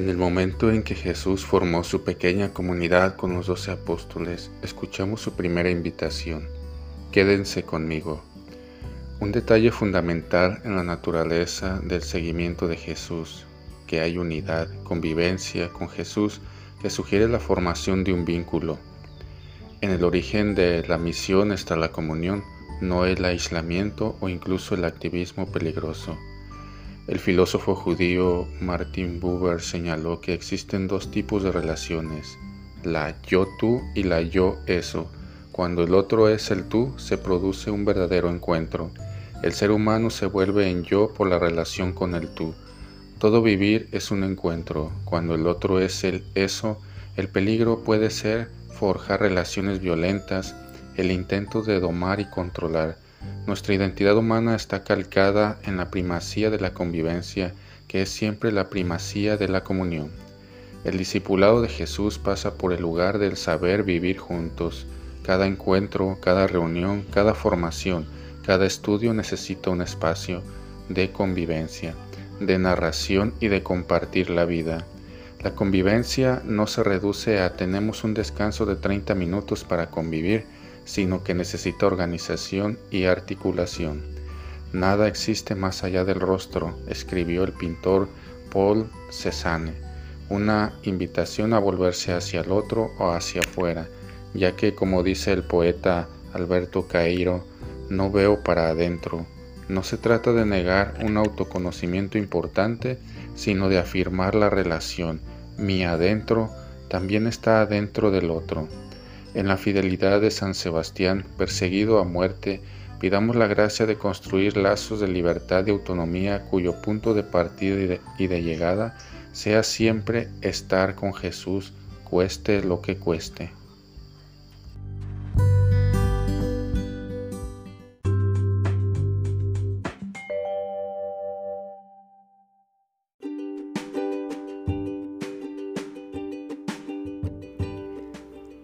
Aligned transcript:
En 0.00 0.08
el 0.08 0.16
momento 0.16 0.70
en 0.70 0.82
que 0.82 0.94
Jesús 0.94 1.44
formó 1.44 1.84
su 1.84 2.04
pequeña 2.04 2.54
comunidad 2.54 3.16
con 3.16 3.34
los 3.34 3.48
doce 3.48 3.70
apóstoles, 3.70 4.50
escuchamos 4.62 5.20
su 5.20 5.34
primera 5.34 5.68
invitación. 5.68 6.48
Quédense 7.12 7.64
conmigo. 7.64 8.22
Un 9.20 9.30
detalle 9.30 9.70
fundamental 9.70 10.62
en 10.64 10.74
la 10.74 10.84
naturaleza 10.84 11.80
del 11.84 12.00
seguimiento 12.00 12.66
de 12.66 12.78
Jesús, 12.78 13.44
que 13.86 14.00
hay 14.00 14.16
unidad, 14.16 14.70
convivencia 14.84 15.68
con 15.68 15.90
Jesús, 15.90 16.40
que 16.80 16.88
sugiere 16.88 17.28
la 17.28 17.38
formación 17.38 18.02
de 18.02 18.14
un 18.14 18.24
vínculo. 18.24 18.78
En 19.82 19.90
el 19.90 20.02
origen 20.02 20.54
de 20.54 20.82
la 20.88 20.96
misión 20.96 21.52
está 21.52 21.76
la 21.76 21.92
comunión, 21.92 22.42
no 22.80 23.04
el 23.04 23.22
aislamiento 23.22 24.16
o 24.20 24.30
incluso 24.30 24.74
el 24.74 24.86
activismo 24.86 25.52
peligroso. 25.52 26.16
El 27.06 27.18
filósofo 27.18 27.74
judío 27.74 28.46
Martin 28.60 29.20
Buber 29.20 29.60
señaló 29.60 30.20
que 30.20 30.34
existen 30.34 30.86
dos 30.86 31.10
tipos 31.10 31.42
de 31.42 31.50
relaciones, 31.50 32.38
la 32.84 33.20
yo-tú 33.22 33.80
y 33.94 34.02
la 34.04 34.20
yo-eso. 34.20 35.10
Cuando 35.50 35.82
el 35.82 35.94
otro 35.94 36.28
es 36.28 36.50
el 36.50 36.64
tú, 36.64 36.94
se 36.98 37.18
produce 37.18 37.70
un 37.70 37.84
verdadero 37.84 38.30
encuentro. 38.30 38.90
El 39.42 39.52
ser 39.52 39.70
humano 39.70 40.10
se 40.10 40.26
vuelve 40.26 40.68
en 40.70 40.84
yo 40.84 41.12
por 41.12 41.28
la 41.28 41.38
relación 41.38 41.92
con 41.92 42.14
el 42.14 42.28
tú. 42.28 42.54
Todo 43.18 43.42
vivir 43.42 43.88
es 43.92 44.10
un 44.10 44.22
encuentro. 44.22 44.92
Cuando 45.04 45.34
el 45.34 45.46
otro 45.46 45.80
es 45.80 46.04
el 46.04 46.24
eso, 46.34 46.78
el 47.16 47.28
peligro 47.28 47.82
puede 47.82 48.10
ser 48.10 48.50
forjar 48.78 49.20
relaciones 49.20 49.80
violentas, 49.80 50.54
el 50.96 51.10
intento 51.10 51.62
de 51.62 51.80
domar 51.80 52.20
y 52.20 52.26
controlar, 52.26 52.96
nuestra 53.46 53.74
identidad 53.74 54.16
humana 54.16 54.54
está 54.54 54.84
calcada 54.84 55.58
en 55.64 55.76
la 55.76 55.90
primacía 55.90 56.50
de 56.50 56.60
la 56.60 56.72
convivencia, 56.74 57.52
que 57.88 58.02
es 58.02 58.10
siempre 58.10 58.52
la 58.52 58.68
primacía 58.68 59.36
de 59.36 59.48
la 59.48 59.64
comunión. 59.64 60.10
El 60.84 60.96
discipulado 60.96 61.60
de 61.60 61.68
Jesús 61.68 62.18
pasa 62.18 62.54
por 62.54 62.72
el 62.72 62.80
lugar 62.80 63.18
del 63.18 63.36
saber 63.36 63.82
vivir 63.82 64.18
juntos. 64.18 64.86
Cada 65.22 65.46
encuentro, 65.46 66.18
cada 66.22 66.46
reunión, 66.46 67.04
cada 67.10 67.34
formación, 67.34 68.06
cada 68.44 68.66
estudio 68.66 69.12
necesita 69.12 69.70
un 69.70 69.82
espacio 69.82 70.42
de 70.88 71.12
convivencia, 71.12 71.94
de 72.40 72.58
narración 72.58 73.34
y 73.40 73.48
de 73.48 73.62
compartir 73.62 74.30
la 74.30 74.44
vida. 74.44 74.86
La 75.42 75.54
convivencia 75.54 76.42
no 76.44 76.66
se 76.66 76.82
reduce 76.82 77.40
a 77.40 77.56
tenemos 77.56 78.04
un 78.04 78.14
descanso 78.14 78.66
de 78.66 78.76
30 78.76 79.14
minutos 79.14 79.64
para 79.64 79.90
convivir, 79.90 80.46
sino 80.84 81.22
que 81.22 81.34
necesita 81.34 81.86
organización 81.86 82.78
y 82.90 83.04
articulación. 83.04 84.02
Nada 84.72 85.08
existe 85.08 85.54
más 85.54 85.82
allá 85.82 86.04
del 86.04 86.20
rostro, 86.20 86.76
escribió 86.86 87.44
el 87.44 87.52
pintor 87.52 88.08
Paul 88.52 88.88
Cézanne, 89.10 89.74
una 90.28 90.72
invitación 90.84 91.52
a 91.54 91.58
volverse 91.58 92.12
hacia 92.12 92.40
el 92.40 92.52
otro 92.52 92.92
o 92.98 93.10
hacia 93.10 93.40
afuera, 93.40 93.88
ya 94.32 94.54
que 94.54 94.74
como 94.74 95.02
dice 95.02 95.32
el 95.32 95.42
poeta 95.42 96.08
Alberto 96.32 96.86
Cairo, 96.86 97.44
no 97.88 98.10
veo 98.10 98.42
para 98.44 98.68
adentro. 98.68 99.26
No 99.68 99.82
se 99.82 99.96
trata 99.96 100.32
de 100.32 100.46
negar 100.46 100.94
un 101.02 101.16
autoconocimiento 101.16 102.18
importante, 102.18 102.98
sino 103.34 103.68
de 103.68 103.78
afirmar 103.78 104.34
la 104.34 104.50
relación. 104.50 105.20
Mi 105.58 105.84
adentro 105.84 106.50
también 106.88 107.26
está 107.26 107.60
adentro 107.60 108.10
del 108.10 108.30
otro. 108.30 108.68
En 109.32 109.46
la 109.46 109.56
fidelidad 109.56 110.20
de 110.20 110.30
San 110.30 110.54
Sebastián, 110.54 111.24
perseguido 111.38 112.00
a 112.00 112.04
muerte, 112.04 112.60
pidamos 112.98 113.36
la 113.36 113.46
gracia 113.46 113.86
de 113.86 113.96
construir 113.96 114.56
lazos 114.56 115.00
de 115.00 115.06
libertad 115.06 115.66
y 115.66 115.70
autonomía 115.70 116.42
cuyo 116.46 116.82
punto 116.82 117.14
de 117.14 117.22
partida 117.22 118.00
y 118.18 118.26
de, 118.26 118.42
llegada 118.42 118.96
sea 119.32 119.62
siempre 119.62 120.28
estar 120.42 120.96
con 120.96 121.14
Jesús, 121.14 121.72
cueste 122.02 122.62
lo 122.62 122.82
que 122.82 122.96
cueste. 122.96 123.59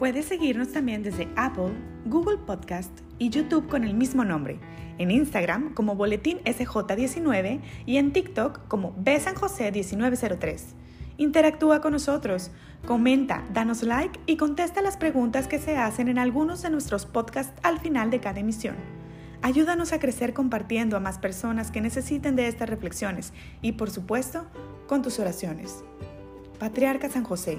Puedes 0.00 0.24
seguirnos 0.24 0.72
también 0.72 1.02
desde 1.02 1.28
Apple, 1.36 1.74
Google 2.06 2.38
Podcast 2.38 2.90
y 3.18 3.28
YouTube 3.28 3.68
con 3.68 3.84
el 3.84 3.92
mismo 3.92 4.24
nombre, 4.24 4.58
en 4.96 5.10
Instagram 5.10 5.74
como 5.74 5.94
Boletín 5.94 6.38
SJ19 6.38 7.60
y 7.84 7.98
en 7.98 8.10
TikTok 8.14 8.66
como 8.66 8.94
Besanjose1903. 8.94 10.58
Interactúa 11.18 11.82
con 11.82 11.92
nosotros, 11.92 12.50
comenta, 12.86 13.44
danos 13.52 13.82
like 13.82 14.18
y 14.24 14.38
contesta 14.38 14.80
las 14.80 14.96
preguntas 14.96 15.46
que 15.46 15.58
se 15.58 15.76
hacen 15.76 16.08
en 16.08 16.18
algunos 16.18 16.62
de 16.62 16.70
nuestros 16.70 17.04
podcasts 17.04 17.52
al 17.62 17.78
final 17.78 18.10
de 18.10 18.20
cada 18.20 18.40
emisión. 18.40 18.76
Ayúdanos 19.42 19.92
a 19.92 19.98
crecer 19.98 20.32
compartiendo 20.32 20.96
a 20.96 21.00
más 21.00 21.18
personas 21.18 21.70
que 21.70 21.82
necesiten 21.82 22.36
de 22.36 22.48
estas 22.48 22.70
reflexiones 22.70 23.34
y, 23.60 23.72
por 23.72 23.90
supuesto, 23.90 24.46
con 24.86 25.02
tus 25.02 25.18
oraciones. 25.18 25.84
Patriarca 26.58 27.10
San 27.10 27.24
José, 27.24 27.58